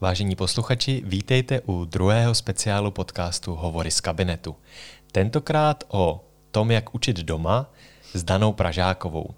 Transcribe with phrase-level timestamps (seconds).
[0.00, 4.56] Vážení posluchači, vítejte u druhého speciálu podcastu Hovory z kabinetu.
[5.12, 7.72] Tentokrát o tom, jak učit doma
[8.12, 9.34] s Danou Pražákovou.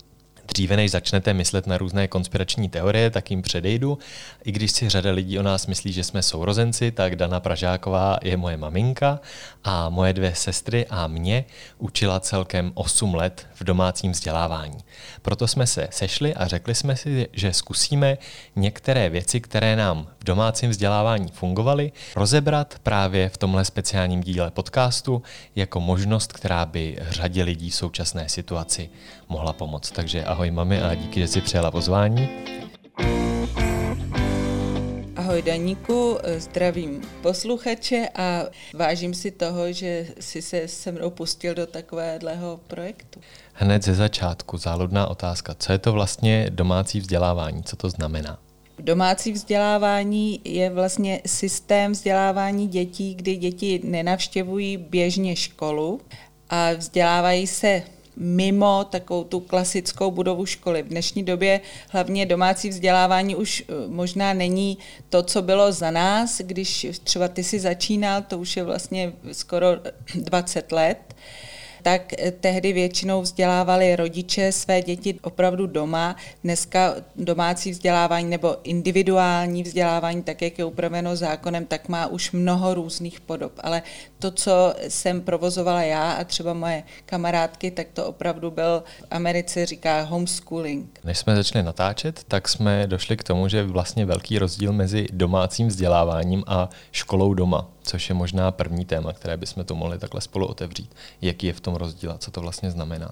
[0.48, 3.98] Dříve než začnete myslet na různé konspirační teorie, tak jim předejdu.
[4.44, 8.36] I když si řada lidí o nás myslí, že jsme sourozenci, tak Dana Pražáková je
[8.36, 9.20] moje maminka
[9.64, 11.44] a moje dvě sestry a mě
[11.78, 14.78] učila celkem 8 let v domácím vzdělávání.
[15.22, 18.18] Proto jsme se sešli a řekli jsme si, že zkusíme
[18.56, 25.22] některé věci, které nám v domácím vzdělávání fungovaly, rozebrat právě v tomhle speciálním díle podcastu
[25.56, 28.90] jako možnost, která by řadě lidí v současné situaci
[29.28, 29.90] mohla pomoct.
[29.90, 32.28] Takže ahoj mami a díky, že jsi přijala pozvání.
[35.16, 38.42] Ahoj Daníku, zdravím posluchače a
[38.74, 43.20] vážím si toho, že jsi se se mnou pustil do takového projektu.
[43.52, 45.54] Hned ze začátku záludná otázka.
[45.58, 47.62] Co je to vlastně domácí vzdělávání?
[47.62, 48.38] Co to znamená?
[48.78, 56.00] Domácí vzdělávání je vlastně systém vzdělávání dětí, kdy děti nenavštěvují běžně školu
[56.50, 57.82] a vzdělávají se
[58.18, 60.82] mimo takovou tu klasickou budovu školy.
[60.82, 66.40] V dnešní době hlavně domácí vzdělávání už eh, možná není to, co bylo za nás,
[66.40, 69.66] když třeba ty si začínal, to už je vlastně skoro
[70.14, 71.14] 20 let
[71.82, 76.16] tak eh, tehdy většinou vzdělávali rodiče své děti opravdu doma.
[76.44, 82.74] Dneska domácí vzdělávání nebo individuální vzdělávání, tak jak je upraveno zákonem, tak má už mnoho
[82.74, 83.52] různých podob.
[83.60, 83.82] Ale
[84.18, 89.66] to, co jsem provozovala já a třeba moje kamarádky, tak to opravdu byl v Americe
[89.66, 91.00] říká homeschooling.
[91.04, 95.06] Než jsme začali natáčet, tak jsme došli k tomu, že je vlastně velký rozdíl mezi
[95.12, 100.20] domácím vzděláváním a školou doma což je možná první téma, které bychom tu mohli takhle
[100.20, 100.94] spolu otevřít.
[101.22, 103.10] Jaký je v tom rozdíl a co to vlastně znamená?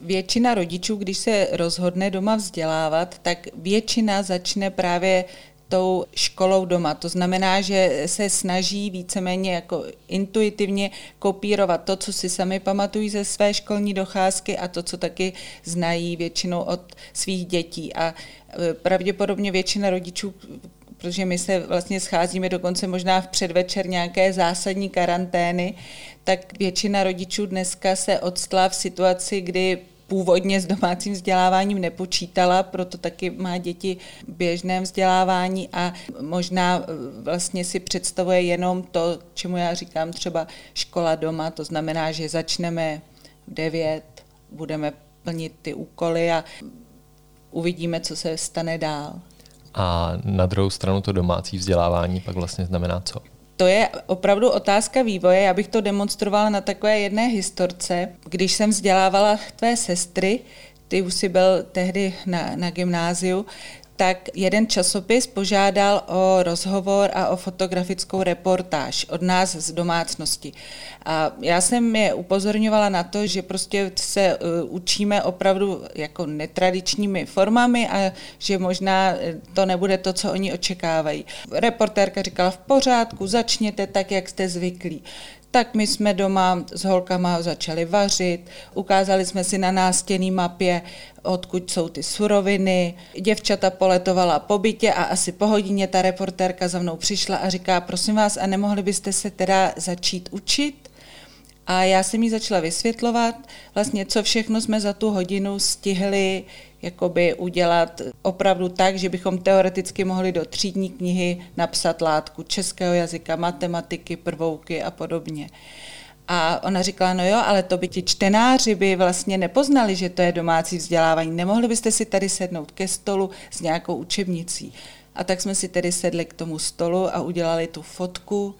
[0.00, 5.24] Většina rodičů, když se rozhodne doma vzdělávat, tak většina začne právě
[5.68, 6.94] tou školou doma.
[6.94, 13.24] To znamená, že se snaží víceméně jako intuitivně kopírovat to, co si sami pamatují ze
[13.24, 15.32] své školní docházky a to, co taky
[15.64, 16.80] znají většinou od
[17.12, 17.94] svých dětí.
[17.94, 20.34] A e, pravděpodobně většina rodičů
[21.04, 25.74] protože my se vlastně scházíme dokonce možná v předvečer nějaké zásadní karantény,
[26.24, 32.98] tak většina rodičů dneska se odstla v situaci, kdy původně s domácím vzděláváním nepočítala, proto
[32.98, 33.96] taky má děti
[34.28, 36.82] v běžném vzdělávání a možná e,
[37.22, 43.02] vlastně si představuje jenom to, čemu já říkám třeba škola doma, to znamená, že začneme
[43.48, 44.02] v 9,
[44.50, 44.92] budeme
[45.22, 46.44] plnit ty úkoly a
[47.50, 49.20] uvidíme, co se stane dál.
[49.74, 53.20] A na druhou stranu to domácí vzdělávání pak vlastně znamená co?
[53.56, 55.40] To je opravdu otázka vývoje.
[55.40, 58.08] Já bych to demonstrovala na takové jedné historce.
[58.24, 60.40] Když jsem vzdělávala tvé sestry,
[60.88, 63.46] ty už si byl tehdy na, na gymnáziu,
[63.96, 70.52] tak jeden časopis požádal o rozhovor a o fotografickou reportáž od nás z domácnosti.
[71.04, 77.26] A já jsem je upozorňovala na to, že prostě se uh, učíme opravdu jako netradičními
[77.26, 81.24] formami a že možná e, to nebude to, co oni očekávají.
[81.52, 85.02] Reportérka říkala v pořádku, začněte tak, jak jste zvyklí
[85.54, 88.40] tak my jsme doma s holkama začali vařit,
[88.74, 90.82] ukázali jsme si na nástěnné mapě,
[91.22, 92.94] odkud jsou ty suroviny.
[93.20, 97.80] Děvčata poletovala po bytě a asi po hodině ta reportérka za mnou přišla a říká,
[97.80, 100.90] prosím vás, a nemohli byste se teda začít učit?
[101.66, 103.34] A já jsem jí začala vysvětlovat,
[103.74, 106.44] vlastně co všechno jsme za tu hodinu stihli
[106.82, 113.36] jakoby udělat opravdu tak, že bychom teoreticky mohli do třídní knihy napsat látku českého jazyka,
[113.36, 115.50] matematiky, prvouky a podobně.
[116.28, 120.22] A ona říkala, no jo, ale to by ti čtenáři by vlastně nepoznali, že to
[120.22, 121.30] je domácí vzdělávání.
[121.30, 124.72] Nemohli byste si tady sednout ke stolu s nějakou učebnicí.
[125.14, 128.54] A tak jsme si tedy sedli k tomu stolu a udělali tu fotku,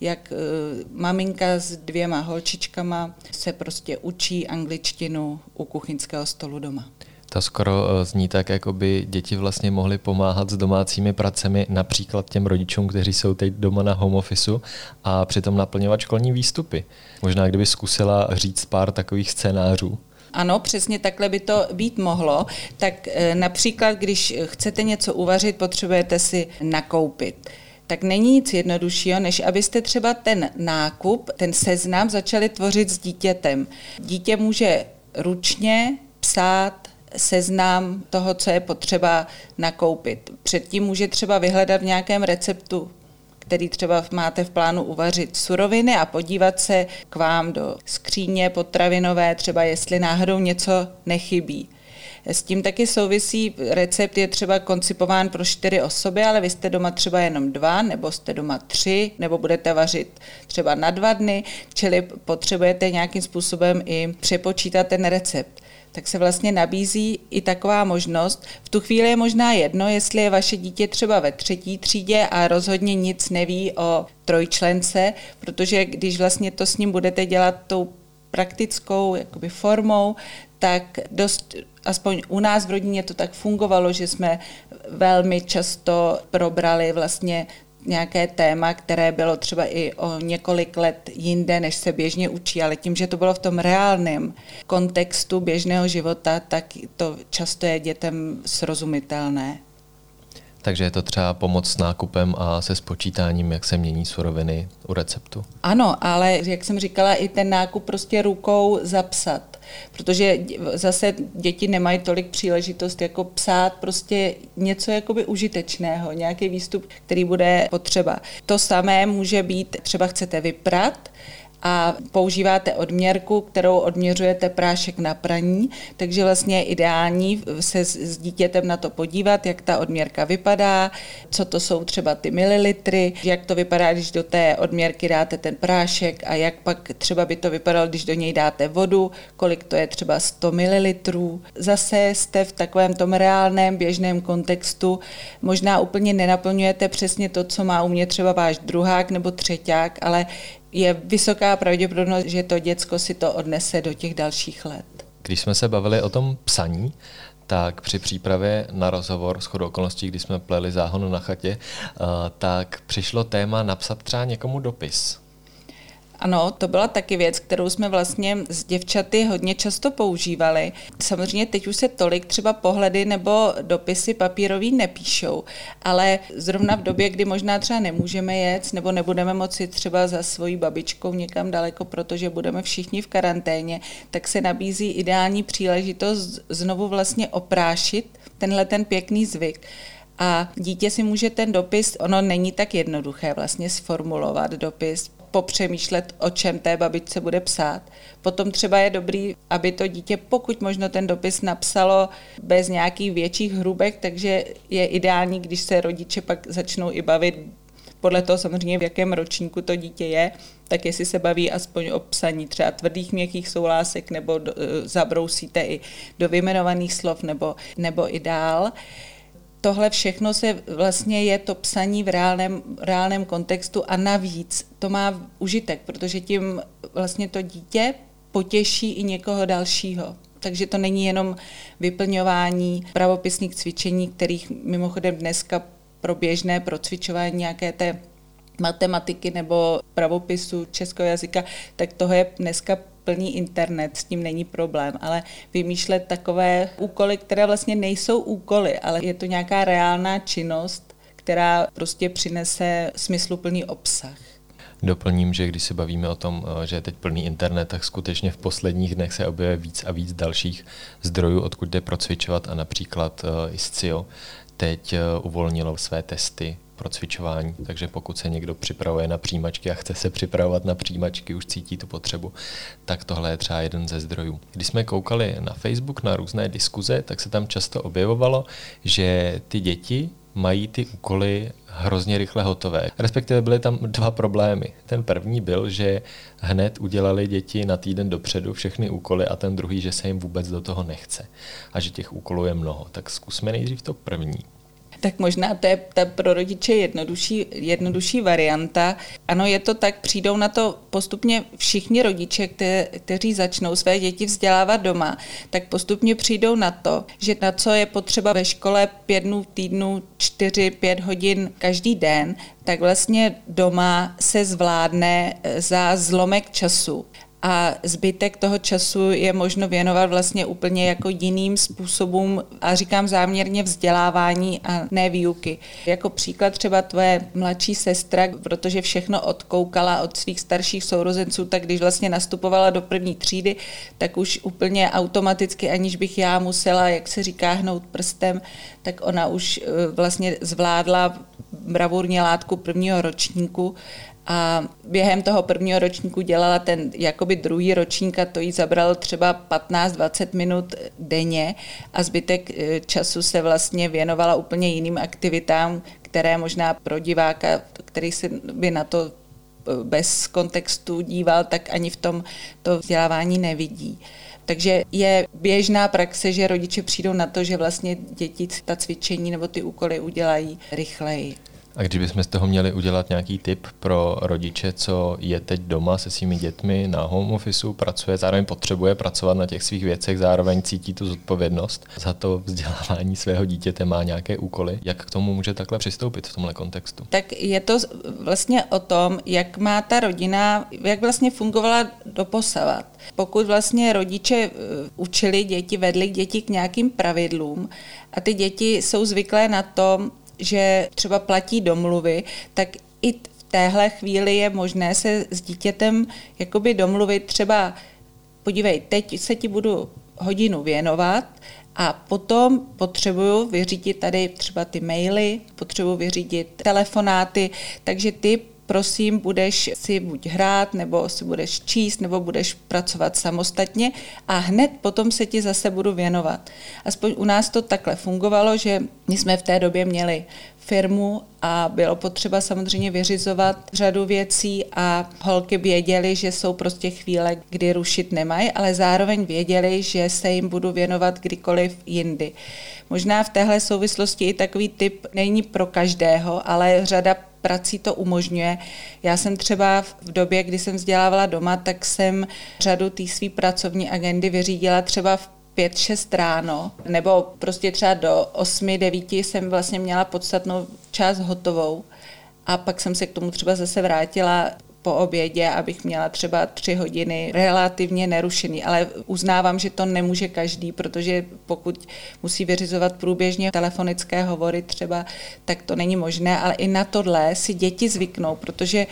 [0.00, 6.84] jak uh, maminka s dvěma holčičkama se prostě učí angličtinu u kuchyňského stolu doma.
[7.34, 12.30] To skoro eh, zní tak, jako by děti vlastně mohly pomáhat s domácími pracemi, například
[12.30, 14.60] těm rodičům, kteří jsou teď doma na home officeu
[15.04, 16.84] a přitom naplňovat školní výstupy.
[17.22, 19.98] Možná kdyby zkusila říct pár takových scénářů.
[20.32, 22.46] Ano, přesně takhle by to být mohlo.
[22.76, 27.50] Tak eh, například, když chcete něco uvařit, potřebujete si nakoupit
[27.86, 33.66] tak není nic jednoduššího, než abyste třeba ten nákup, ten seznam začali tvořit s dítětem.
[33.98, 39.26] Dítě může ručně psát seznam toho, co je potřeba
[39.58, 40.30] nakoupit.
[40.42, 42.90] Předtím může třeba vyhledat v nějakém receptu
[43.46, 49.34] který třeba máte v plánu uvařit suroviny a podívat se k vám do skříně potravinové,
[49.34, 50.72] třeba jestli náhodou něco
[51.06, 51.68] nechybí.
[52.26, 56.90] S tím taky souvisí, recept je třeba koncipován pro čtyři osoby, ale vy jste doma
[56.90, 61.44] třeba jenom dva, nebo jste doma tři, nebo budete vařit třeba na dva dny,
[61.74, 68.44] čili potřebujete nějakým způsobem i přepočítat ten recept tak se vlastně nabízí i taková možnost.
[68.64, 72.48] V tu chvíli je možná jedno, jestli je vaše dítě třeba ve třetí třídě a
[72.48, 77.92] rozhodně nic neví o trojčlence, protože když vlastně to s ním budete dělat tou
[78.30, 80.16] praktickou jakoby formou,
[80.58, 84.38] tak dost, aspoň u nás v rodině to tak fungovalo, že jsme
[84.90, 87.46] velmi často probrali vlastně
[87.86, 92.76] nějaké téma, které bylo třeba i o několik let jinde, než se běžně učí, ale
[92.76, 94.34] tím, že to bylo v tom reálném
[94.66, 96.64] kontextu běžného života, tak
[96.96, 99.58] to často je dětem srozumitelné.
[100.62, 104.94] Takže je to třeba pomoc s nákupem a se spočítáním, jak se mění suroviny u
[104.94, 105.44] receptu?
[105.62, 109.53] Ano, ale jak jsem říkala, i ten nákup prostě rukou zapsat.
[109.92, 110.38] Protože
[110.72, 117.68] zase děti nemají tolik příležitost jako psát prostě něco jakoby užitečného, nějaký výstup, který bude
[117.70, 118.18] potřeba.
[118.46, 121.10] To samé může být, třeba chcete vyprat,
[121.64, 128.66] a používáte odměrku, kterou odměřujete prášek na praní, takže vlastně je ideální se s dítětem
[128.66, 130.90] na to podívat, jak ta odměrka vypadá,
[131.30, 135.54] co to jsou třeba ty mililitry, jak to vypadá, když do té odměrky dáte ten
[135.54, 139.76] prášek a jak pak třeba by to vypadalo, když do něj dáte vodu, kolik to
[139.76, 141.42] je třeba 100 mililitrů.
[141.54, 144.98] Zase jste v takovém tom reálném běžném kontextu,
[145.42, 150.26] možná úplně nenaplňujete přesně to, co má u mě třeba váš druhák nebo třeťák, ale
[150.74, 155.06] je vysoká pravděpodobnost, že to děcko si to odnese do těch dalších let.
[155.22, 156.92] Když jsme se bavili o tom psaní,
[157.46, 162.00] tak při přípravě na rozhovor s chodou okolností, kdy jsme pleli záhonu na chatě, eh,
[162.38, 165.23] tak přišlo téma napsat třeba někomu dopis.
[166.18, 170.72] Ano, to byla taky věc, kterou jsme vlastně s děvčaty hodně často používali.
[171.02, 175.44] Samozřejmě teď už se tolik třeba pohledy nebo dopisy papírový nepíšou,
[175.82, 180.56] ale zrovna v době, kdy možná třeba nemůžeme jet nebo nebudeme moci třeba za svojí
[180.56, 183.80] babičkou někam daleko, protože budeme všichni v karanténě,
[184.10, 189.60] tak se nabízí ideální příležitost znovu vlastně oprášit tenhle ten pěkný zvyk.
[190.18, 196.30] A dítě si může ten dopis, ono není tak jednoduché vlastně sformulovat dopis, popřemýšlet, o
[196.30, 197.82] čem té babičce bude psát.
[198.22, 202.08] Potom třeba je dobrý, aby to dítě pokud možno ten dopis napsalo
[202.42, 207.34] bez nějakých větších hrubek, takže je ideální, když se rodiče pak začnou i bavit
[208.00, 210.30] podle toho samozřejmě, v jakém ročníku to dítě je,
[210.68, 215.60] tak jestli se baví aspoň o psaní třeba tvrdých měkkých soulásek, nebo do, e, zabrousíte
[215.62, 215.80] i
[216.18, 218.72] do vyjmenovaných slov, nebo, nebo i dál
[219.64, 225.30] tohle všechno se vlastně je to psaní v reálném, reálném kontextu a navíc to má
[225.38, 226.62] užitek, protože tím
[226.94, 227.94] vlastně to dítě
[228.32, 230.16] potěší i někoho dalšího.
[230.40, 231.36] Takže to není jenom
[231.80, 235.62] vyplňování pravopisných cvičení, kterých mimochodem dneska
[236.00, 238.00] pro běžné procvičování nějaké té
[238.60, 241.44] matematiky nebo pravopisu českého jazyka,
[241.76, 245.22] tak toho je dneska plný internet, s tím není problém, ale
[245.54, 252.08] vymýšlet takové úkoly, které vlastně nejsou úkoly, ale je to nějaká reálná činnost, která prostě
[252.08, 254.18] přinese smysluplný obsah.
[254.82, 258.30] Doplním, že když se bavíme o tom, eh, že je teď plný internet, tak skutečně
[258.30, 260.66] v posledních dnech se objevuje víc a víc dalších
[261.02, 264.06] zdrojů, odkud jde procvičovat a například eh, ISCIO
[264.56, 269.74] teď eh, uvolnilo své testy pro cvičování, takže pokud se někdo připravuje na přijímačky a
[269.74, 272.32] chce se připravovat na přijímačky, už cítí tu potřebu,
[272.84, 274.40] tak tohle je třeba jeden ze zdrojů.
[274.52, 278.44] Když jsme koukali na Facebook na různé diskuze, tak se tam často objevovalo,
[278.84, 282.90] že ty děti mají ty úkoly hrozně rychle hotové.
[282.98, 284.72] Respektive byly tam dva problémy.
[284.86, 286.02] Ten první byl, že
[286.40, 290.48] hned udělali děti na týden dopředu všechny úkoly a ten druhý, že se jim vůbec
[290.48, 291.26] do toho nechce
[291.72, 292.86] a že těch úkolů je mnoho.
[292.92, 294.38] Tak zkusme nejdřív to první
[295.04, 298.96] tak možná to je ta pro rodiče jednodušší, jednodušší varianta.
[299.28, 304.26] Ano, je to tak, přijdou na to postupně všichni rodiče, kte, kteří začnou své děti
[304.26, 305.18] vzdělávat doma,
[305.50, 309.46] tak postupně přijdou na to, že na co je potřeba ve škole pět dnů v
[309.46, 317.06] týdnu, čtyři, pět hodin každý den, tak vlastně doma se zvládne za zlomek času
[317.46, 323.62] a zbytek toho času je možno věnovat vlastně úplně jako jiným způsobům a říkám záměrně
[323.62, 325.58] vzdělávání a ne výuky.
[325.86, 331.80] Jako příklad třeba tvoje mladší sestra, protože všechno odkoukala od svých starších sourozenců, tak když
[331.80, 333.56] vlastně nastupovala do první třídy,
[333.98, 338.42] tak už úplně automaticky, aniž bych já musela, jak se říká, hnout prstem,
[338.82, 341.18] tak ona už eh, vlastně zvládla
[341.52, 343.74] bravurně látku prvního ročníku
[344.26, 349.46] a během toho prvního ročníku dělala ten jakoby druhý ročník a to jí zabralo třeba
[349.50, 351.54] 15-20 minut denně
[351.92, 358.12] a zbytek eh, času se vlastně věnovala úplně jiným aktivitám, které možná pro diváka, který
[358.12, 362.24] se by na to eh, bez kontextu díval, tak ani v tom
[362.62, 363.98] to vzdělávání nevidí.
[364.44, 369.48] Takže je běžná praxe, že rodiče přijdou na to, že vlastně děti ta cvičení nebo
[369.48, 371.34] ty úkoly udělají rychleji.
[371.76, 375.98] A když bychom z toho měli udělat nějaký tip pro rodiče, co je teď doma
[375.98, 380.62] se svými dětmi na home officeu, pracuje, zároveň potřebuje pracovat na těch svých věcech, zároveň
[380.62, 384.78] cítí tu zodpovědnost za to vzdělávání svého dítěte, má nějaké úkoly.
[384.82, 387.06] Jak k tomu může takhle přistoupit v tomhle kontextu?
[387.08, 387.78] Tak je to
[388.20, 392.86] vlastně o tom, jak má ta rodina, jak vlastně fungovala doposavat.
[393.14, 394.50] Pokud vlastně rodiče eh,
[394.96, 397.68] učili děti, vedli děti k nějakým pravidlům
[398.12, 402.24] a ty děti jsou zvyklé na tom, že třeba platí domluvy,
[402.54, 402.68] tak
[403.02, 406.06] i v téhle chvíli je možné se s dítětem
[406.38, 407.24] jakoby domluvit.
[407.24, 407.74] Třeba,
[408.42, 411.24] podívej, teď se ti budu hodinu věnovat
[411.76, 417.50] a potom potřebuju vyřídit tady třeba ty maily, potřebuju vyřídit telefonáty,
[417.84, 423.92] takže ty prosím, budeš si buď hrát, nebo si budeš číst, nebo budeš pracovat samostatně
[424.28, 426.50] a hned potom se ti zase budu věnovat.
[426.84, 430.24] Aspoň u nás to takhle fungovalo, že my jsme v té době měli
[430.58, 437.36] firmu a bylo potřeba samozřejmě vyřizovat řadu věcí a holky věděly, že jsou prostě chvíle,
[437.50, 442.32] kdy rušit nemají, ale zároveň věděli, že se jim budu věnovat kdykoliv jindy.
[442.90, 448.58] Možná v téhle souvislosti i takový typ není pro každého, ale řada prací to umožňuje.
[449.02, 452.26] Já jsem třeba v době, kdy jsem vzdělávala doma, tak jsem
[452.60, 459.22] řadu té své pracovní agendy vyřídila třeba v 5-6 ráno, nebo prostě třeba do 8-9
[459.22, 461.84] jsem vlastně měla podstatnou část hotovou
[462.46, 464.50] a pak jsem se k tomu třeba zase vrátila
[464.84, 470.72] po obědě, abych měla třeba tři hodiny relativně nerušený, ale uznávám, že to nemůže každý,
[470.72, 471.88] protože pokud
[472.22, 475.06] musí vyřizovat průběžně telefonické hovory třeba,
[475.44, 478.86] tak to není možné, ale i na tohle si děti zvyknou, protože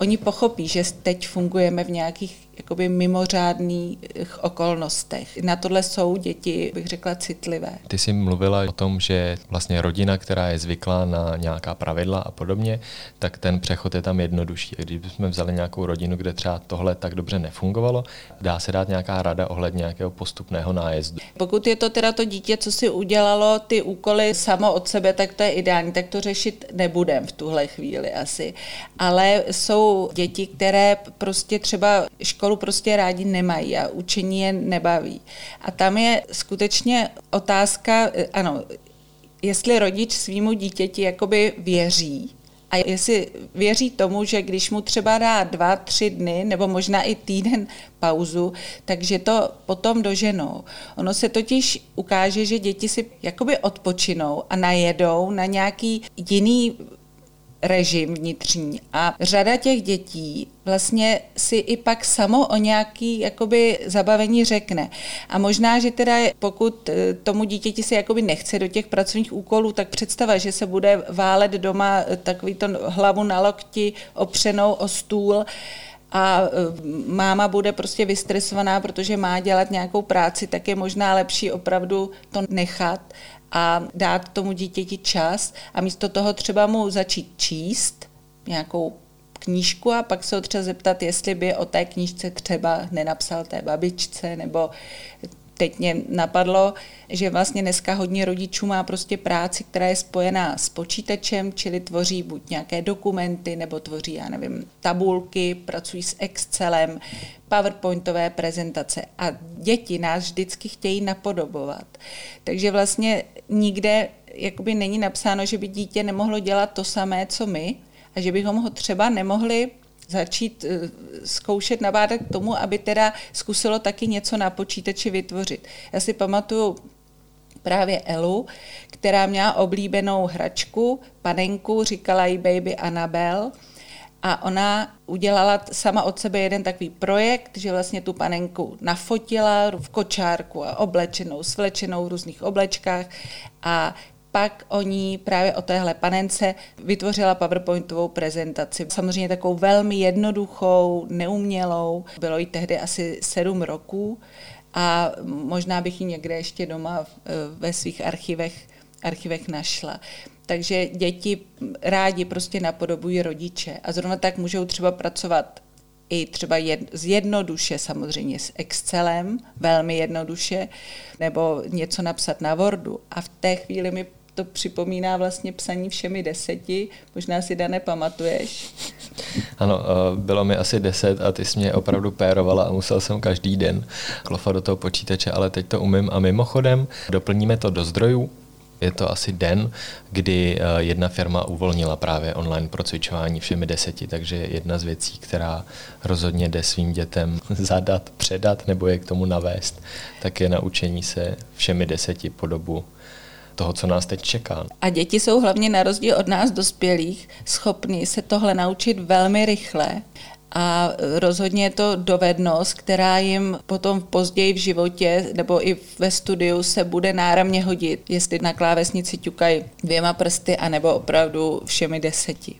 [0.00, 3.98] oni pochopí, že teď fungujeme v nějakých jakoby mimořádných
[4.40, 5.42] okolnostech.
[5.42, 7.78] Na tohle jsou děti, bych řekla, citlivé.
[7.88, 12.30] Ty jsi mluvila o tom, že vlastně rodina, která je zvyklá na nějaká pravidla a
[12.30, 12.80] podobně,
[13.18, 14.76] tak ten přechod je tam jednodušší.
[14.78, 18.04] Když bychom vzali nějakou rodinu, kde třeba tohle tak dobře nefungovalo,
[18.40, 21.18] dá se dát nějaká rada ohledně nějakého postupného nájezdu.
[21.36, 25.34] Pokud je to teda to dítě, co si udělalo ty úkoly samo od sebe, tak
[25.34, 28.54] to je ideální, tak to řešit nebudem v tuhle chvíli asi.
[28.98, 35.20] Ale jsou děti, které prostě třeba školu školu prostě rádi nemají a učení je nebaví.
[35.60, 38.64] A tam je skutečně otázka, eh, ano,
[39.42, 42.30] jestli rodič svýmu dítěti jakoby věří,
[42.70, 47.14] a jestli věří tomu, že když mu třeba dá dva, tři dny nebo možná i
[47.14, 47.66] týden
[48.00, 48.52] pauzu,
[48.84, 50.64] takže to potom doženou.
[50.96, 56.76] Ono se totiž ukáže, že děti si jakoby odpočinou a najedou na nějaký jiný
[57.62, 58.80] režim vnitřní.
[58.92, 64.90] A řada těch dětí vlastně si i pak samo o nějaký jakoby zabavení řekne.
[65.28, 69.72] A možná, že teda pokud eh, tomu dítěti se jakoby nechce do těch pracovních úkolů,
[69.72, 74.88] tak představa, že se bude válet doma eh, takový to hlavu na lokti opřenou o
[74.88, 75.44] stůl,
[76.12, 76.48] a eh,
[77.06, 82.40] máma bude prostě vystresovaná, protože má dělat nějakou práci, tak je možná lepší opravdu to
[82.48, 83.00] nechat
[83.52, 88.08] a dát tomu dítěti čas a místo toho třeba mu začít číst
[88.46, 88.96] nějakou
[89.38, 93.62] knížku a pak se ho třeba zeptat, jestli by o té knížce třeba nenapsal té
[93.62, 94.70] babičce nebo
[95.58, 96.74] teď mě napadlo,
[97.08, 102.22] že vlastně dneska hodně rodičů má prostě práci, která je spojená s počítačem, čili tvoří
[102.22, 107.00] buď nějaké dokumenty, nebo tvoří, já nevím, tabulky, pracují s Excelem,
[107.48, 111.98] PowerPointové prezentace a děti nás vždycky chtějí napodobovat.
[112.44, 117.76] Takže vlastně nikde jakoby není napsáno, že by dítě nemohlo dělat to samé, co my,
[118.16, 119.70] a že bychom ho třeba nemohli
[120.08, 120.90] začít eh,
[121.24, 125.68] zkoušet nabádat k tomu, aby teda zkusilo taky něco na počítači vytvořit.
[125.92, 126.76] Já si pamatuju
[127.62, 128.46] právě Elu,
[128.86, 133.50] která měla oblíbenou hračku, panenku, říkala jí baby Annabelle,
[134.22, 139.88] a ona udělala sama od sebe jeden takový projekt, že vlastně tu panenku nafotila v
[139.88, 143.06] kočárku a oblečenou, svlečenou v různých oblečkách
[143.62, 143.94] a
[144.32, 146.54] pak o ní právě o téhle panence
[146.84, 148.86] vytvořila PowerPointovou prezentaci.
[148.88, 152.04] Samozřejmě takovou velmi jednoduchou, neumělou.
[152.20, 154.18] Bylo jí tehdy asi sedm roků
[154.74, 157.06] a možná bych ji někde ještě doma
[157.58, 158.54] ve svých archivech,
[159.02, 160.00] archivech našla.
[160.48, 161.40] takže děti
[161.82, 165.60] rádi prostě napodobují rodiče a zrovna tak můžou třeba pracovat
[166.08, 170.68] i třeba jed, z jednoduše samozřejmě s Excelem, velmi jednoduše,
[171.20, 173.00] nebo něco napsat na Wordu.
[173.10, 174.06] A v té chvíli mi
[174.38, 178.74] to připomíná vlastně psaní všemi deseti, možná si Dané pamatuješ.
[179.58, 183.20] Ano, eh, bylo mi asi deset a ty jsi mě opravdu pérovala a musel jsem
[183.20, 183.86] každý den
[184.22, 186.10] klofat do toho počítače, ale teď to umím.
[186.12, 188.30] A mimochodem doplníme to do zdrojů,
[188.80, 189.70] je to asi den,
[190.10, 195.64] kdy eh, jedna firma uvolnila právě online procvičování všemi deseti, takže jedna z věcí, která
[196.04, 199.82] rozhodně jde svým dětem zadat, předat nebo je k tomu navést,
[200.22, 202.84] tak je naučení se všemi deseti po dobu
[203.58, 204.66] toho, co nás teď čeká.
[204.80, 210.02] A děti jsou hlavně na rozdíl od nás dospělých schopni se tohle naučit velmi rychle
[210.54, 216.62] a rozhodně je to dovednost, která jim potom později v životě nebo i ve studiu
[216.62, 222.54] se bude náramně hodit, jestli na klávesnici ťukají dvěma prsty, anebo opravdu všemi deseti.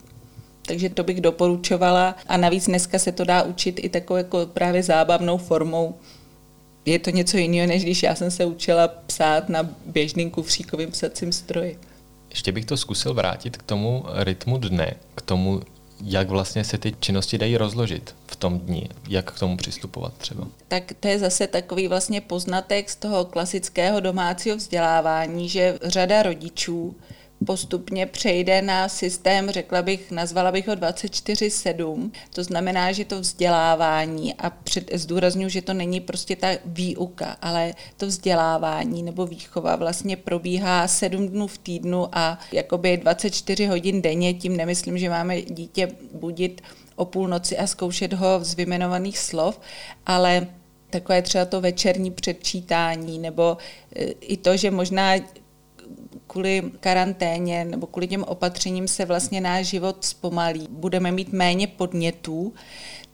[0.66, 4.82] Takže to bych doporučovala a navíc dneska se to dá učit i takovou jako právě
[4.82, 5.94] zábavnou formou.
[6.88, 11.32] Je to něco jiného, než když já jsem se učila psát na běžným kufříkovým psacím
[11.32, 11.78] stroji.
[12.30, 15.60] Ještě bych to zkusil vrátit k tomu rytmu dne, k tomu,
[16.02, 20.46] jak vlastně se ty činnosti dají rozložit v tom dni, jak k tomu přistupovat třeba?
[20.68, 26.96] Tak to je zase takový vlastně poznatek z toho klasického domácího vzdělávání, že řada rodičů
[27.44, 32.10] postupně přejde na systém, řekla bych, nazvala bych ho 24-7.
[32.34, 34.52] To znamená, že to vzdělávání a
[34.94, 41.28] zdůraznuju, že to není prostě ta výuka, ale to vzdělávání nebo výchova vlastně probíhá 7
[41.28, 44.34] dnů v týdnu a jakoby 24 hodin denně.
[44.34, 46.60] Tím nemyslím, že máme dítě budit
[46.96, 49.60] o půlnoci a zkoušet ho z vyjmenovaných slov,
[50.06, 50.46] ale
[50.90, 53.56] takové třeba to večerní předčítání, nebo
[53.96, 55.14] e, i to, že možná
[56.28, 60.68] kvůli karanténě nebo kvůli těm opatřením se vlastně náš život zpomalí.
[60.70, 62.54] Budeme mít méně podnětů,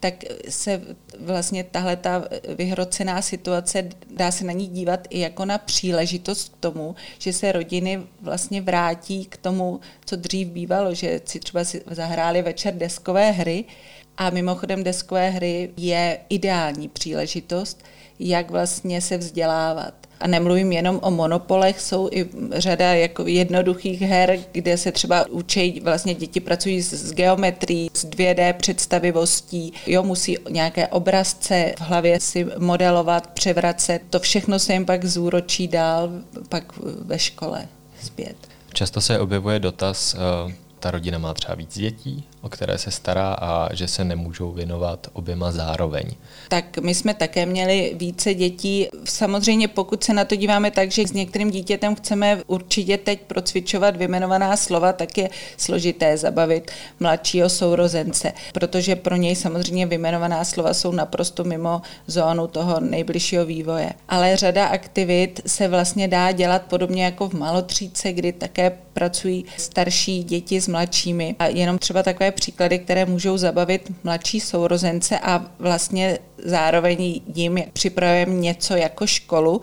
[0.00, 0.14] tak
[0.48, 0.80] se
[1.20, 2.24] vlastně tahle ta
[2.56, 7.52] vyhrocená situace, dá se na ní dívat i jako na příležitost k tomu, že se
[7.52, 13.30] rodiny vlastně vrátí k tomu, co dřív bývalo, že si třeba si zahráli večer deskové
[13.30, 13.64] hry
[14.16, 17.84] a mimochodem deskové hry je ideální příležitost,
[18.18, 19.94] jak vlastně se vzdělávat.
[20.20, 25.80] A nemluvím jenom o monopolech, jsou i řada jako jednoduchých her, kde se třeba učí,
[25.80, 32.46] vlastně děti pracují s, geometrií, s 2D představivostí, jo, musí nějaké obrazce v hlavě si
[32.58, 34.02] modelovat, převracet.
[34.10, 36.10] To všechno se jim pak zúročí dál,
[36.48, 36.72] pak
[37.04, 37.68] ve škole
[38.02, 38.36] zpět.
[38.72, 40.52] Často se objevuje dotaz, uh
[40.84, 45.06] ta rodina má třeba víc dětí, o které se stará a že se nemůžou věnovat
[45.12, 46.04] oběma zároveň.
[46.48, 48.88] Tak my jsme také měli více dětí.
[49.04, 53.96] Samozřejmě pokud se na to díváme tak, že s některým dítětem chceme určitě teď procvičovat
[53.96, 60.92] vyjmenovaná slova, tak je složité zabavit mladšího sourozence, protože pro něj samozřejmě vyjmenovaná slova jsou
[60.92, 63.92] naprosto mimo zónu toho nejbližšího vývoje.
[64.08, 70.24] Ale řada aktivit se vlastně dá dělat podobně jako v malotříce, kdy také pracují starší
[70.24, 71.36] děti s mladšími.
[71.38, 78.34] A jenom třeba takové příklady, které můžou zabavit mladší sourozence a vlastně zároveň jim připravujeme
[78.34, 79.60] něco jako školu,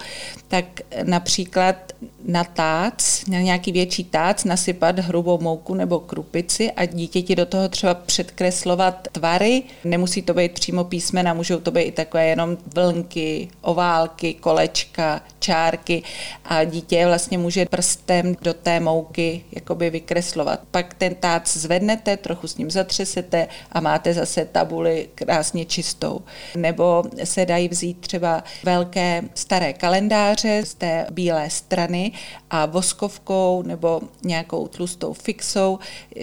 [0.48, 0.66] tak
[1.04, 1.91] například
[2.26, 2.94] na tác,
[3.28, 9.08] na nějaký větší tác nasypat hrubou mouku nebo krupici a dítěti do toho třeba předkreslovat
[9.12, 9.64] tvary.
[9.84, 16.04] Nemusí to být přímo písmena, můžou to být i takové jenom vlnky, oválky, kolečka, čárky
[16.46, 20.60] a dítě vlastně může prstem do té mouky jakoby vykreslovat.
[20.72, 26.22] Pak ten tác zvednete, trochu s ním zatřesete a máte zase tabuli krásně čistou.
[26.56, 31.91] Nebo se dají vzít třeba velké staré kalendáře z té bílé strany
[32.50, 35.80] a voskovkou nebo nějakou tlustou fixou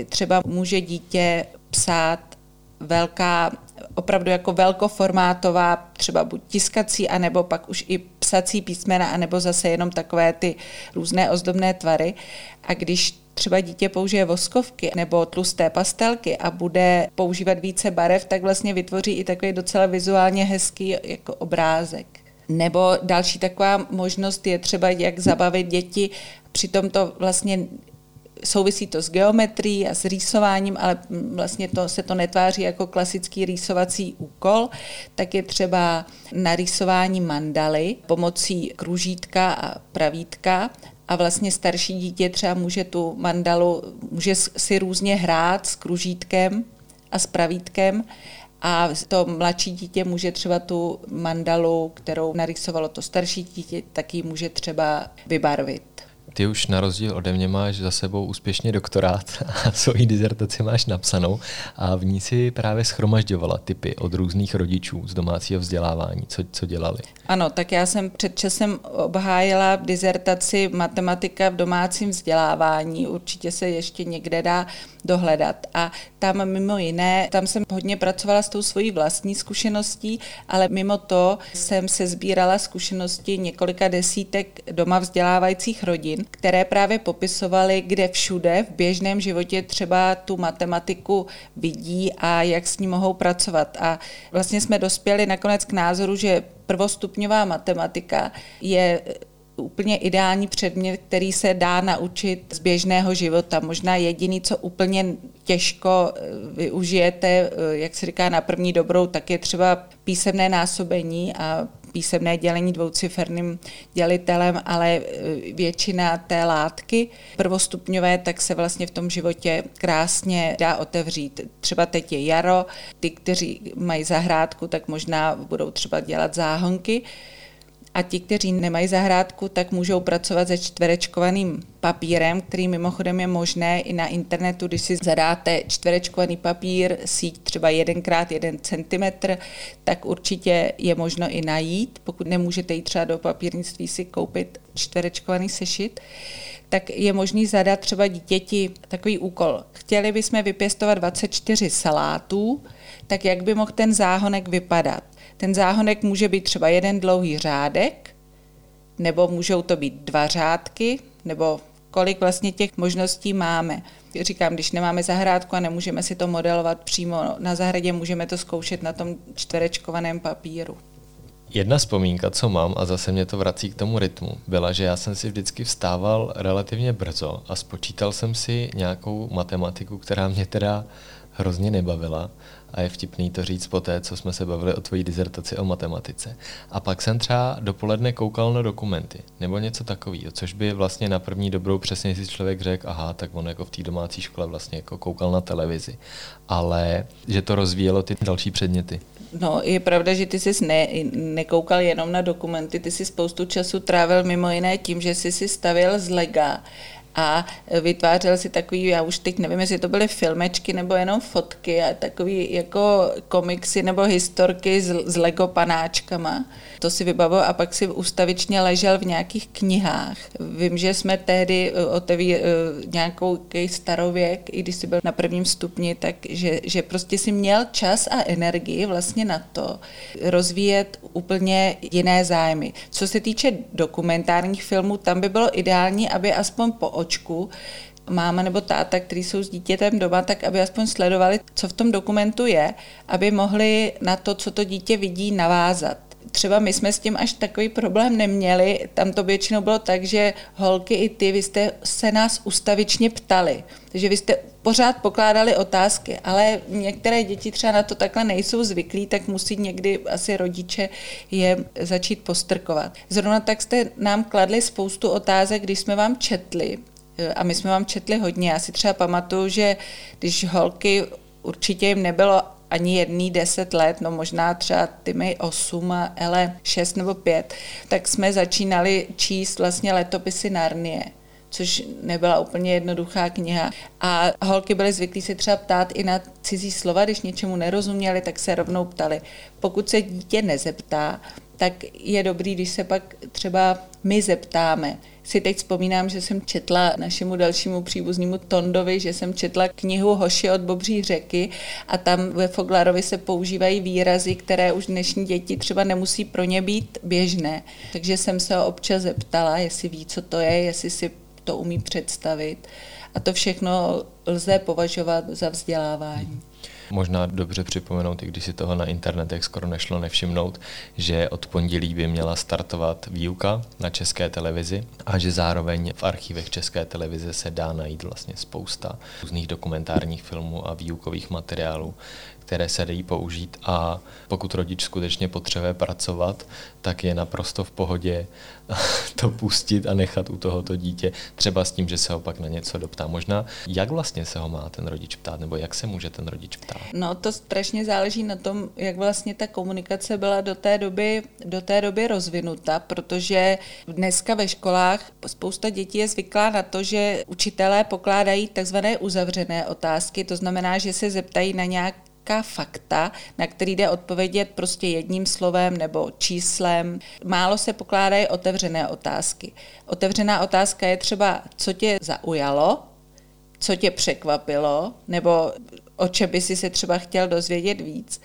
[0.09, 2.21] třeba může dítě psát
[2.81, 3.53] velká,
[3.95, 9.91] opravdu jako velkoformátová, třeba buď tiskací, anebo pak už i psací písmena, anebo zase jenom
[9.91, 10.55] takové ty
[10.95, 12.15] různé ozdobné tvary.
[12.65, 18.43] A když třeba dítě použije voskovky nebo tlusté pastelky a bude používat více barev, tak
[18.43, 22.07] vlastně vytvoří i takový docela vizuálně hezký jako obrázek.
[22.49, 26.11] Nebo další taková možnost je třeba, jak zabavit děti,
[26.53, 27.69] přitom to vlastně
[28.45, 30.99] souvisí to s geometrií a s rýsováním, ale
[31.35, 34.69] vlastně to, se to netváří jako klasický rýsovací úkol,
[35.15, 40.71] tak je třeba narýsování mandaly pomocí kružítka a pravítka.
[41.09, 46.65] A vlastně starší dítě třeba může tu mandalu, může si různě hrát s kružítkem
[47.13, 48.05] a s pravítkem
[48.63, 54.49] a to mladší dítě může třeba tu mandalu, kterou narysovalo to starší dítě, taky může
[54.49, 56.08] třeba vybarvit.
[56.39, 60.87] Ty už na rozdíl ode mě máš za sebou úspěšně doktorát a svoji dizertaci máš
[60.87, 61.41] napsanou
[61.77, 66.67] a v ní si právě schromažďovala typy od různých rodičů z domácího vzdělávání, co, co
[66.67, 66.99] dělali.
[67.29, 73.07] Ano, tak já jsem před časem obhájila dizertaci matematika v domácím vzdělávání.
[73.07, 74.67] Určitě se ještě někde dá
[75.05, 75.67] dohledat.
[75.75, 80.99] A tam mimo jiné, tam jsem hodně pracovala s tou svojí vlastní zkušeností, ale mimo
[80.99, 88.67] to jsem se sbírala zkušenosti několika desítek doma vzdělávajících rodin, které právě popisovaly, kde všude
[88.71, 93.77] v běžném životě třeba tu matematiku vidí a jak s ní mohou pracovat.
[93.81, 93.99] A
[94.33, 99.01] vlastně jsme dospěli nakonec k názoru, že prvostupňová matematika je
[99.57, 103.61] úplně ideální předmět, který se dá naučit z běžného života.
[103.61, 105.07] Možná jediný, co úplně
[105.45, 106.21] těžko eh,
[106.53, 112.37] využijete, eh, jak se říká na první dobrou, tak je třeba písemné násobení a písemné
[112.37, 113.59] dělení dvouciferným
[113.95, 120.77] dělitelem, ale eh, většina té látky prvostupňové, tak se vlastně v tom životě krásně dá
[120.77, 121.41] otevřít.
[121.61, 122.67] Třeba teď je jaro,
[123.01, 127.03] ty, kteří mají zahrádku, tak možná budou třeba dělat záhonky,
[127.99, 133.81] a ti, kteří nemají zahrádku, tak můžou pracovat se čtverečkovaným papírem, který mimochodem je možné
[133.81, 139.29] i na internetu, když si zadáte čtverečkovaný papír, síť třeba 1x1 cm,
[139.85, 145.49] tak určitě je možno i najít, pokud nemůžete jít třeba do papírnictví si koupit čtverečkovaný
[145.49, 146.01] sešit
[146.69, 149.65] tak je možný zadat třeba dítěti takový úkol.
[149.73, 152.63] Chtěli bychom vypěstovat 24 salátů,
[153.07, 155.05] tak jak by mohl ten záhonek vypadat?
[155.39, 158.17] Ten záhonek může být třeba jeden dlouhý řádek,
[158.99, 163.83] nebo můžou to být dva řádky, nebo kolik vlastně těch možností máme.
[164.21, 168.83] Říkám, když nemáme zahrádku a nemůžeme si to modelovat přímo na zahradě, můžeme to zkoušet
[168.83, 170.77] na tom čtverečkovaném papíru.
[171.51, 174.97] Jedna vzpomínka, co mám, a zase mě to vrací k tomu rytmu, byla, že já
[174.97, 180.85] jsem si vždycky vstával relativně brzo a spočítal jsem si nějakou matematiku, která mě teda
[181.39, 182.31] hrozně nebavila
[182.75, 185.65] a je vtipný to říct po té, co jsme se bavili o tvojí dizertaci o
[185.65, 186.37] matematice.
[186.71, 191.19] A pak jsem třeba dopoledne koukal na dokumenty nebo něco takového, což by vlastně na
[191.19, 194.79] první dobrou přesně si člověk řekl, aha, tak on jako v té domácí škole vlastně
[194.79, 195.99] jako koukal na televizi.
[196.49, 199.01] Ale že to rozvíjelo ty další předměty.
[199.41, 203.81] No, je pravda, že ty jsi ne, nekoukal jenom na dokumenty, ty jsi spoustu času
[203.81, 206.65] trávil mimo jiné tím, že jsi si stavil z lega
[207.19, 207.47] a
[207.81, 211.95] vytvářel si takový, já už teď nevím, jestli to byly filmečky nebo jenom fotky a
[211.95, 216.45] takový jako komiksy nebo historky s, s Lego panáčkama.
[216.79, 220.19] To si vybavil a pak si ustavičně ležel v nějakých knihách.
[220.41, 222.41] Vím, že jsme tehdy eh, oteví eh,
[222.93, 227.67] nějakou starověk, i když jsi byl na prvním stupni, tak že, že prostě si měl
[227.73, 229.81] čas a energii vlastně na to
[230.23, 232.73] rozvíjet úplně jiné zájmy.
[232.91, 237.49] Co se týče dokumentárních filmů, tam by bylo ideální, aby aspoň po očku
[238.11, 241.93] máma nebo táta, který jsou s dítětem doma, tak aby aspoň sledovali, co v tom
[241.93, 242.75] dokumentu je,
[243.09, 247.33] aby mohli na to, co to dítě vidí, navázat třeba my jsme s tím až
[247.33, 248.89] takový problém neměli.
[248.95, 253.65] Tam to většinou bylo tak, že holky i ty, vy jste se nás ustavičně ptali.
[253.93, 259.07] Takže vy jste pořád pokládali otázky, ale některé děti třeba na to takhle nejsou zvyklí,
[259.07, 260.89] tak musí někdy asi rodiče
[261.31, 262.95] je začít postrkovat.
[263.09, 266.79] Zrovna tak jste nám kladli spoustu otázek, když jsme vám četli,
[267.37, 268.51] a my jsme vám četli hodně.
[268.51, 269.77] Já si třeba pamatuju, že
[270.19, 271.05] když holky
[271.43, 276.57] určitě jim nebylo ani jedný deset let, no možná třeba ty mi osm a Ele
[276.63, 277.55] šest nebo pět,
[277.89, 281.05] tak jsme začínali číst vlastně letopisy Narnie
[281.51, 283.71] což nebyla úplně jednoduchá kniha.
[284.01, 288.39] A holky byly zvyklí se třeba ptát i na cizí slova, když něčemu nerozuměli, tak
[288.39, 289.21] se rovnou ptali.
[289.61, 291.21] Pokud se dítě nezeptá,
[291.59, 294.99] tak je dobrý, když se pak třeba my zeptáme.
[295.23, 300.51] Si teď vzpomínám, že jsem četla našemu dalšímu příbuznímu Tondovi, že jsem četla knihu Hoši
[300.51, 301.51] od Bobří řeky
[301.89, 306.63] a tam ve Foglarovi se používají výrazy, které už dnešní děti třeba nemusí pro ně
[306.63, 307.63] být běžné.
[307.93, 311.11] Takže jsem se ho občas zeptala, jestli ví, co to je, jestli si
[311.45, 312.69] to umí představit.
[313.15, 316.41] A to všechno lze považovat za vzdělávání.
[316.91, 320.61] Možná dobře připomenout, i když si toho na internetech skoro nešlo nevšimnout,
[320.97, 326.51] že od pondělí by měla startovat výuka na české televizi a že zároveň v archívech
[326.51, 331.95] české televize se dá najít vlastně spousta různých dokumentárních filmů a výukových materiálů,
[332.49, 336.47] které se dají použít a pokud rodič skutečně potřebuje pracovat,
[336.81, 338.27] tak je naprosto v pohodě
[339.15, 342.49] to pustit a nechat u tohoto dítě, třeba s tím, že se ho pak na
[342.49, 343.07] něco doptá.
[343.07, 346.57] Možná, jak vlastně se ho má ten rodič ptát, nebo jak se může ten rodič
[346.57, 346.81] ptát?
[346.95, 351.61] No to strašně záleží na tom, jak vlastně ta komunikace byla do té doby, do
[351.61, 353.59] té doby rozvinuta, protože
[353.89, 360.25] dneska ve školách spousta dětí je zvyklá na to, že učitelé pokládají takzvané uzavřené otázky,
[360.25, 365.27] to znamená, že se zeptají na nějak nějaká fakta, na který jde odpovědět prostě jedním
[365.27, 366.99] slovem nebo číslem.
[367.25, 369.53] Málo se pokládají otevřené otázky.
[369.87, 372.83] Otevřená otázka je třeba, co tě zaujalo,
[373.59, 375.53] co tě překvapilo, nebo
[375.97, 378.21] o čem by si se třeba chtěl dozvědět víc.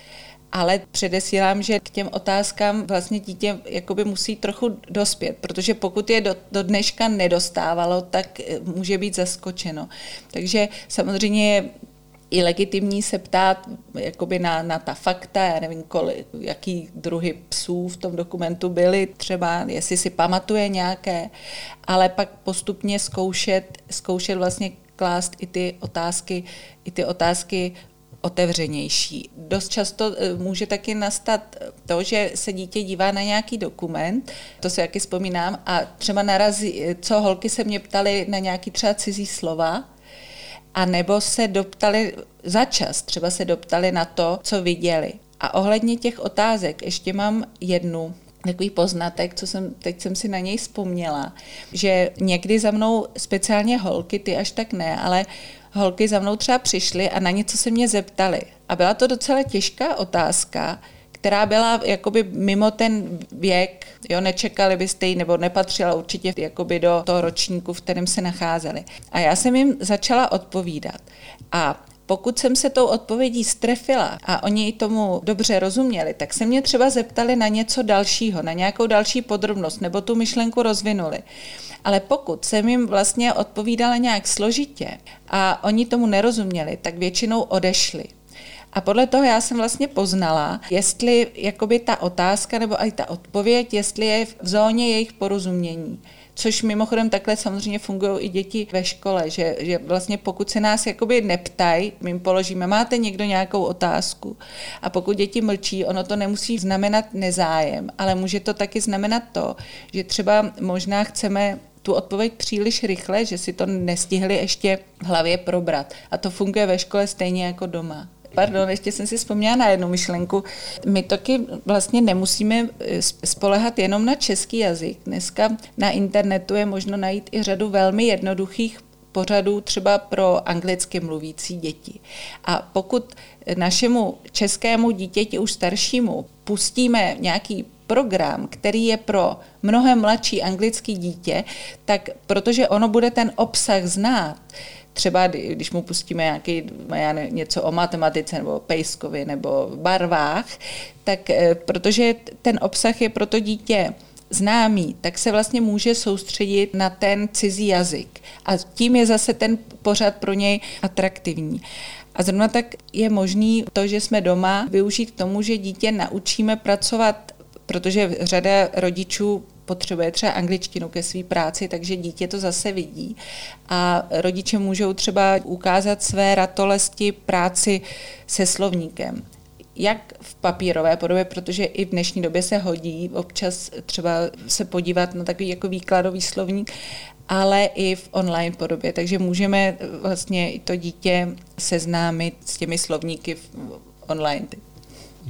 [0.52, 6.22] Ale předesílám, že k těm otázkám vlastně dítě jakoby musí trochu dospět, protože pokud je
[6.22, 8.42] do, do dneška nedostávalo, tak
[8.76, 9.90] může být zaskočeno.
[10.32, 11.70] Takže samozřejmě
[12.34, 17.88] i legitimní se ptát jakoby na, na ta fakta, já nevím, kolik, jaký druhy psů
[17.88, 21.30] v tom dokumentu byly, třeba jestli si pamatuje nějaké,
[21.84, 26.44] ale pak postupně zkoušet, zkoušet vlastně klást i ty otázky,
[26.86, 27.74] i ty otázky
[28.22, 29.30] otevřenější.
[29.38, 34.70] Dost často e, může taky nastat to, že se dítě dívá na nějaký dokument, to
[34.70, 39.26] si jaký vzpomínám, a třeba narazí, co holky se mě ptaly na nějaký třeba cizí
[39.26, 39.93] slova,
[40.74, 45.14] a nebo se doptali za čas, třeba se doptali na to, co viděli.
[45.40, 50.40] A ohledně těch otázek ještě mám jednu, takový poznatek, co jsem, teď jsem si na
[50.40, 51.34] něj vzpomněla,
[51.74, 55.26] že někdy za mnou, speciálně holky, ty až tak ne, ale
[55.72, 58.42] holky za mnou třeba přišly a na něco se mě zeptali.
[58.70, 60.80] A byla to docela těžká otázka,
[61.24, 67.04] která byla jakoby mimo ten věk, jo, nečekali byste ji, nebo nepatřila určitě jakoby do
[67.06, 68.84] toho ročníku, v kterém se nacházeli.
[69.12, 71.02] A já jsem jim začala odpovídat.
[71.52, 76.62] A pokud jsem se tou odpovědí strefila a oni tomu dobře rozuměli, tak se mě
[76.62, 81.20] třeba zeptali na něco dalšího, na nějakou další podrobnost, nebo tu myšlenku rozvinuli.
[81.84, 88.04] Ale pokud jsem jim vlastně odpovídala nějak složitě a oni tomu nerozuměli, tak většinou odešli.
[88.74, 93.74] A podle toho já jsem vlastně poznala, jestli jakoby ta otázka nebo i ta odpověď,
[93.74, 96.00] jestli je v zóně jejich porozumění.
[96.36, 100.86] Což mimochodem takhle samozřejmě fungují i děti ve škole, že, že vlastně pokud se nás
[100.86, 104.38] jakoby neptají, my jim položíme, máte někdo nějakou otázku
[104.82, 109.56] a pokud děti mlčí, ono to nemusí znamenat nezájem, ale může to taky znamenat to,
[109.94, 115.38] že třeba možná chceme tu odpověď příliš rychle, že si to nestihli ještě v hlavě
[115.38, 115.94] probrat.
[116.12, 118.08] A to funguje ve škole stejně jako doma.
[118.36, 120.44] Pardon, ještě jsem si vzpomněla na jednu myšlenku.
[120.86, 124.98] My taky vlastně nemusíme eh, spolehat jenom na český jazyk.
[125.06, 128.80] Dneska na internetu je možno najít i řadu velmi jednoduchých
[129.12, 132.00] pořadů třeba pro anglicky mluvící děti.
[132.46, 133.14] A pokud
[133.58, 141.44] našemu českému dítěti už staršímu pustíme nějaký program, který je pro mnohem mladší anglický dítě,
[141.86, 144.38] tak protože ono bude ten obsah znát,
[144.94, 146.64] třeba když mu pustíme nějaký,
[146.96, 150.46] já ne, něco o matematice nebo pejskovi nebo barvách,
[151.04, 153.94] tak eh, protože ten obsah je pro to dítě
[154.30, 158.20] známý, tak se vlastně může soustředit na ten cizí jazyk.
[158.46, 161.62] A tím je zase ten pořad pro něj atraktivní.
[162.16, 166.56] A zrovna tak je možný to, že jsme doma, využít k tomu, že dítě naučíme
[166.56, 167.32] pracovat,
[167.66, 173.16] protože řada rodičů potřebuje třeba angličtinu ke své práci, takže dítě to zase vidí.
[173.70, 177.82] A rodiče můžou třeba ukázat své ratolesti práci
[178.28, 179.24] se slovníkem
[179.76, 184.12] jak v papírové podobě, protože i v dnešní době se hodí občas třeba
[184.48, 186.72] se podívat na takový jako výkladový slovník,
[187.28, 188.94] ale i v online podobě.
[188.94, 193.38] Takže můžeme vlastně i to dítě seznámit s těmi slovníky
[194.08, 194.48] online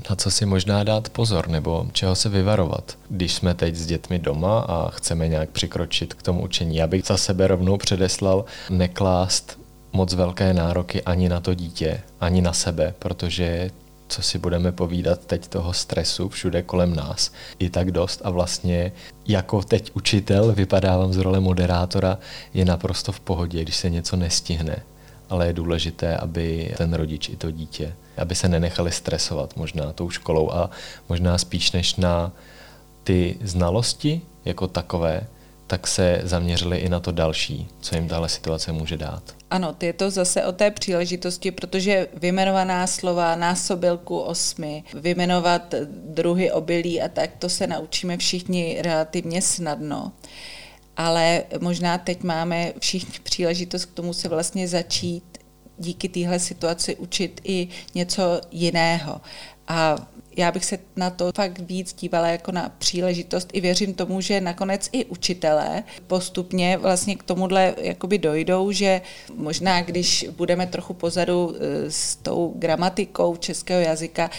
[0.09, 4.19] na co si možná dát pozor nebo čeho se vyvarovat, když jsme teď s dětmi
[4.19, 6.75] doma a chceme nějak přikročit k tomu učení.
[6.75, 9.59] Já bych za sebe rovnou předeslal neklást
[9.93, 13.69] moc velké nároky ani na to dítě, ani na sebe, protože
[14.07, 18.91] co si budeme povídat teď toho stresu všude kolem nás, i tak dost a vlastně
[19.27, 22.17] jako teď učitel vypadávám z role moderátora,
[22.53, 24.75] je naprosto v pohodě, když se něco nestihne,
[25.29, 30.09] ale je důležité, aby ten rodič i to dítě aby se nenechali stresovat možná tou
[30.09, 30.69] školou a
[31.09, 32.31] možná spíš než na
[33.03, 35.27] ty znalosti jako takové,
[35.67, 39.23] tak se zaměřili i na to další, co jim tahle situace může dát.
[39.51, 47.01] Ano, je to zase o té příležitosti, protože vyjmenovaná slova, násobilku osmi, vyjmenovat druhy obilí
[47.01, 50.11] a tak, to se naučíme všichni relativně snadno.
[50.97, 55.23] Ale možná teď máme všichni příležitost k tomu se vlastně začít
[55.77, 59.21] díky téhle situaci učit i něco jiného.
[59.67, 59.95] A
[60.37, 64.41] já bych se na to fakt víc dívala jako na příležitost i věřím tomu, že
[64.41, 69.01] nakonec i učitelé postupně vlastně k tomuhle jakoby dojdou, že
[69.35, 74.29] možná když budeme trochu pozadu e, s tou gramatikou českého jazyka,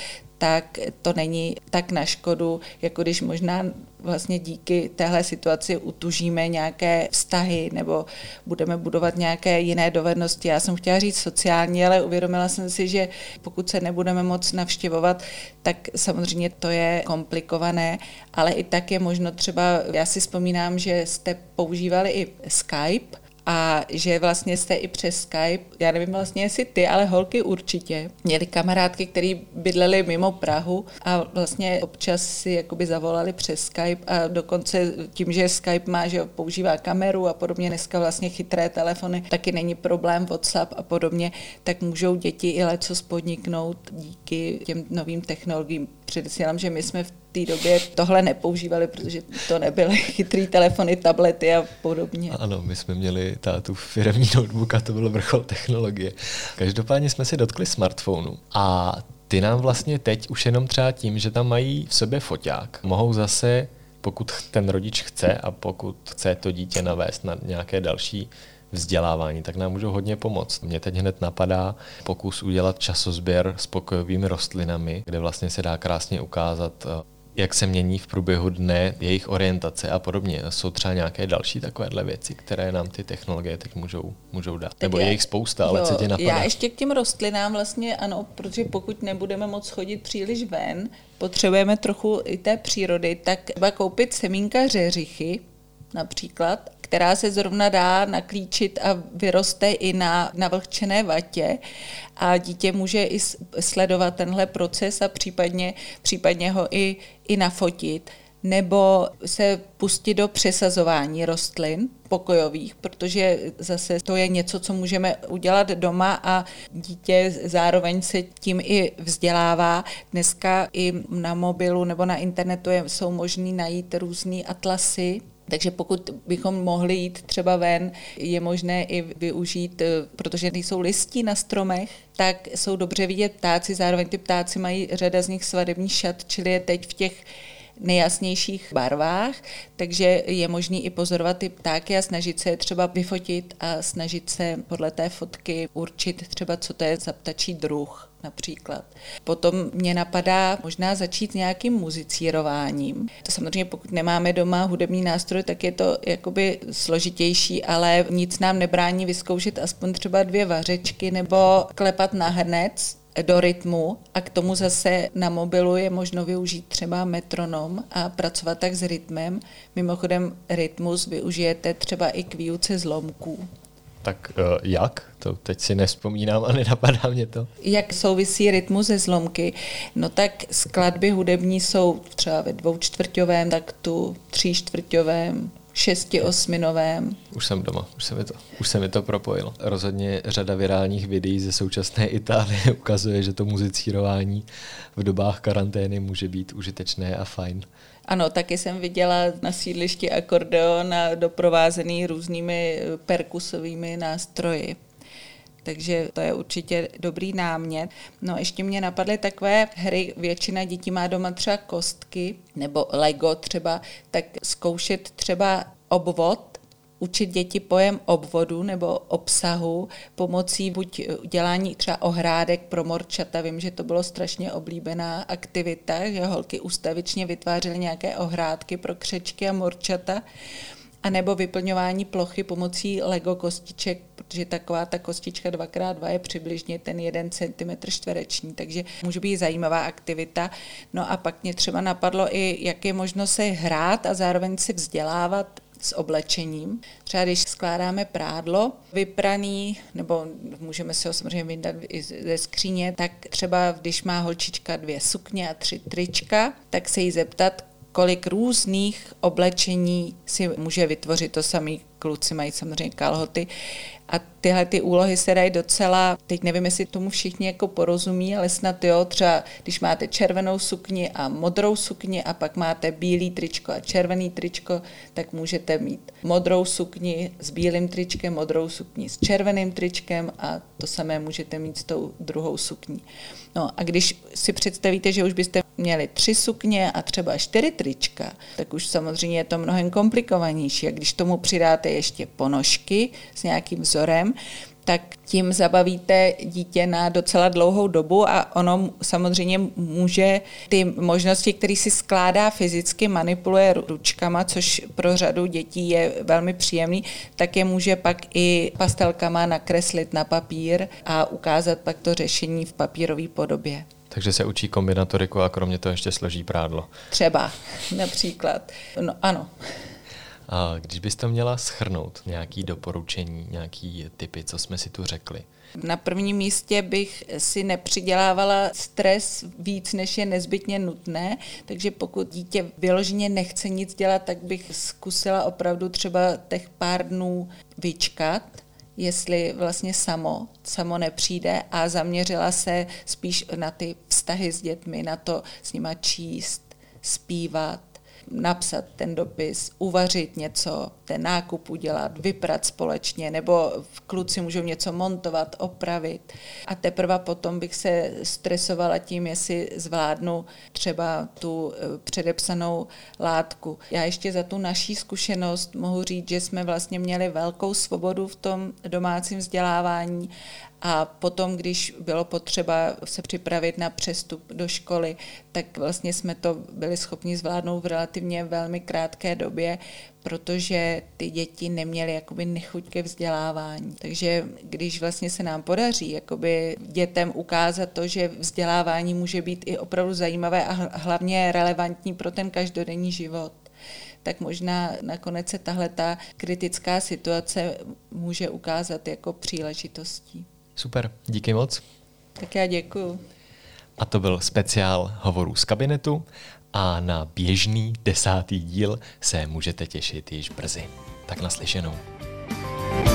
[0.45, 3.65] tak to není tak na škodu, jako když možná
[3.99, 8.05] vlastně díky téhle situaci utužíme nějaké vztahy nebo
[8.47, 10.49] budeme budovat nějaké jiné dovednosti.
[10.49, 13.09] Já jsem chtěla říct sociální, ale uvědomila jsem si, že
[13.43, 15.23] pokud se nebudeme moc navštěvovat,
[15.63, 17.99] tak samozřejmě to je komplikované,
[18.35, 23.85] ale i tak je možno třeba, já si vzpomínám, že jste používali i Skype, a
[23.89, 28.47] že vlastně jste i přes Skype, já nevím vlastně jestli ty, ale holky určitě, měli
[28.47, 34.93] kamarádky, které bydlely mimo Prahu a vlastně občas si jakoby zavolali přes Skype a dokonce
[35.13, 39.75] tím, že Skype má, že používá kameru a podobně, dneska vlastně chytré telefony, taky není
[39.75, 41.33] problém WhatsApp a podobně,
[41.65, 45.89] tak můžou děti i leco spodniknout díky těm novým technologiím.
[46.05, 51.55] Předesílám, že my jsme v té době tohle nepoužívali, protože to nebyly chytrý telefony, tablety
[51.55, 52.31] a podobně.
[52.31, 56.13] Ano, my jsme měli tu firmní notebook a to bylo vrchol technologie.
[56.57, 58.97] Každopádně jsme si dotkli smartphonu a
[59.29, 63.13] ty nám vlastně teď už jenom třeba tím, že tam mají v sobě foťák, mohou
[63.13, 63.69] zase,
[64.01, 68.31] pokud ten rodič chce a pokud chce to dítě navést na nějaké další
[68.73, 70.63] vzdělávání, tak nám můžou hodně pomoct.
[70.63, 76.21] Mě teď hned napadá pokus udělat časozběr s pokojovými rostlinami, kde vlastně se dá krásně
[76.21, 76.87] ukázat
[77.37, 80.43] jak se mění v průběhu dne jejich orientace a podobně.
[80.49, 84.73] Jsou třeba nějaké další takovéhle věci, které nám ty technologie teď můžou, můžou dát.
[84.83, 86.29] Nebo je jich spousta, ale jo, co tě napadá?
[86.29, 91.77] Já ještě k těm rostlinám vlastně ano, protože pokud nebudeme moc chodit příliš ven, potřebujeme
[91.77, 95.41] trochu i té přírody, tak třeba koupit semínka řeřichy,
[95.95, 101.59] například, která se zrovna dá naklíčit a vyroste i na navlhčené vatě.
[102.17, 103.19] A dítě může i
[103.61, 106.97] sledovat tenhle proces a případně, případně ho i,
[107.29, 108.11] i nafotit.
[108.43, 115.69] Nebo se pustit do přesazování rostlin pokojových, protože zase to je něco, co můžeme udělat
[115.69, 119.85] doma a dítě zároveň se tím i vzdělává.
[120.13, 126.55] Dneska i na mobilu nebo na internetu jsou možný najít různé atlasy, takže pokud bychom
[126.65, 132.49] mohli jít třeba ven, je možné i využít, eh, protože nejsou listí na stromech, tak
[132.55, 136.61] jsou dobře vidět ptáci, zároveň ty ptáci mají řada z nich svadební šat, čili je
[136.61, 137.25] teď v těch
[137.81, 139.35] nejjasnějších barvách,
[139.77, 144.31] takže je možný i pozorovat ty ptáky a snažit se je třeba vyfotit a snažit
[144.31, 148.85] se podle té fotky určit třeba, co to je za ptačí druh například.
[149.25, 153.09] Potom mě napadá možná začít nějakým muzicírováním.
[153.23, 158.59] To samozřejmě pokud nemáme doma hudební nástroj, tak je to jakoby složitější, ale nic nám
[158.59, 164.55] nebrání vyzkoušet aspoň třeba dvě vařečky nebo klepat na hrnec, do rytmu a k tomu
[164.55, 169.41] zase na mobilu je možno využít třeba metronom a pracovat tak s rytmem.
[169.77, 173.49] Mimochodem rytmus využijete třeba i k výuce zlomků.
[174.03, 175.03] Tak uh, jak?
[175.19, 177.47] To teď si nespomínám a nenapadá mě to.
[177.63, 179.53] Jak souvisí rytmus ze zlomky?
[179.95, 187.17] No tak skladby hudební jsou třeba ve dvoučtvrťovém taktu, tříčtvrťovém, šesti osminovém.
[187.37, 189.55] Už jsem doma, už se mi to, už se mi to propojilo.
[189.61, 194.45] Rozhodně řada virálních videí ze současné Itálie ukazuje, že to muzicírování
[194.97, 197.61] v dobách karantény může být užitečné a fajn.
[198.05, 204.77] Ano, taky jsem viděla na sídlišti akordeon a doprovázený různými perkusovými nástroji.
[205.65, 207.91] Takže to je určitě dobrý námět.
[208.23, 213.81] No ještě mě napadly takové hry, většina dětí má doma třeba kostky nebo Lego třeba,
[214.11, 216.59] tak zkoušet třeba obvod,
[216.99, 221.01] učit děti pojem obvodu nebo obsahu pomocí buď
[221.31, 223.41] dělání třeba ohrádek pro morčata.
[223.41, 229.49] Vím, že to bylo strašně oblíbená aktivita, že holky ustavičně vytvářely nějaké ohrádky pro křečky
[229.49, 230.23] a morčata
[231.05, 237.01] a nebo vyplňování plochy pomocí Lego kostiček, protože taková ta kostička 2x2 je přibližně ten
[237.01, 240.51] 1 cm čtvereční, takže může být zajímavá aktivita.
[240.93, 244.73] No a pak mě třeba napadlo i, jak je možno se hrát a zároveň se
[244.73, 246.81] vzdělávat s oblečením.
[247.05, 250.27] Třeba když skládáme prádlo vypraný, nebo
[250.61, 255.51] můžeme si ho samozřejmě vydat i ze skříně, tak třeba když má holčička dvě sukně
[255.51, 257.65] a tři trička, tak se jí zeptat,
[257.95, 261.33] kolik různých oblečení si může vytvořit.
[261.33, 263.47] To samý kluci mají samozřejmě kalhoty.
[264.09, 268.49] A tyhle ty úlohy se dají docela, teď nevím, jestli tomu všichni jako porozumí, ale
[268.49, 273.73] snad jo, třeba když máte červenou sukni a modrou sukni a pak máte bílý tričko
[273.73, 274.83] a červený tričko,
[275.15, 280.87] tak můžete mít modrou sukni s bílým tričkem, modrou sukni s červeným tričkem a to
[280.87, 283.03] samé můžete mít s tou druhou sukní.
[283.57, 288.33] No a když si představíte, že už byste měli tři sukně a třeba čtyři trička,
[288.57, 290.89] tak už samozřejmě je to mnohem komplikovanější.
[290.89, 294.35] A když tomu přidáte ještě ponožky s nějakým vzorem,
[294.85, 301.77] tak tím zabavíte dítě na docela dlouhou dobu a ono samozřejmě může ty možnosti, které
[301.77, 307.05] si skládá fyzicky, manipuluje ručkama, což pro řadu dětí je velmi příjemný,
[307.37, 312.73] tak je může pak i pastelkama nakreslit na papír a ukázat pak to řešení v
[312.73, 313.85] papírové podobě.
[314.09, 316.89] Takže se učí kombinatoriku a kromě toho ještě složí prádlo.
[317.11, 317.53] Třeba,
[317.97, 318.73] například.
[319.01, 319.49] No ano.
[320.49, 325.45] A když byste měla schrnout nějaký doporučení, nějaký typy, co jsme si tu řekli?
[325.83, 331.37] Na prvním místě bych si nepřidělávala stres víc, než je nezbytně nutné,
[331.67, 337.49] takže pokud dítě vyloženě nechce nic dělat, tak bych zkusila opravdu třeba těch pár dnů
[337.79, 338.43] vyčkat,
[338.97, 345.17] jestli vlastně samo, samo nepřijde a zaměřila se spíš na ty vztahy s dětmi, na
[345.17, 347.81] to s nima číst, zpívat,
[348.31, 354.93] napsat ten dopis, uvařit něco, ten nákup udělat, vyprat společně, nebo v kluci můžou něco
[354.93, 356.33] montovat, opravit.
[356.67, 362.87] A teprve potom bych se stresovala tím, jestli zvládnu třeba tu eh, předepsanou
[363.21, 363.79] látku.
[363.91, 368.37] Já ještě za tu naší zkušenost mohu říct, že jsme vlastně měli velkou svobodu v
[368.37, 370.31] tom domácím vzdělávání
[370.87, 375.17] a potom, když bylo potřeba se připravit na přestup do školy,
[375.53, 379.79] tak vlastně jsme to byli schopni zvládnout v relativně velmi krátké době,
[380.25, 383.95] protože ty děti neměly jakoby nechuť ke vzdělávání.
[383.99, 389.79] Takže když vlastně se nám podaří jakoby dětem ukázat to, že vzdělávání může být i
[389.79, 393.53] opravdu zajímavé a hlavně relevantní pro ten každodenní život,
[394.23, 397.79] tak možná nakonec se tahle ta kritická situace
[398.11, 400.47] může ukázat jako příležitostí.
[400.75, 401.83] Super, díky moc.
[402.33, 403.21] Tak já děkuju.
[403.99, 406.25] A to byl speciál hovorů z kabinetu
[406.75, 410.85] a na běžný desátý díl se můžete těšit již brzy.
[411.27, 411.95] Tak naslyšenou.
[412.95, 413.14] thank you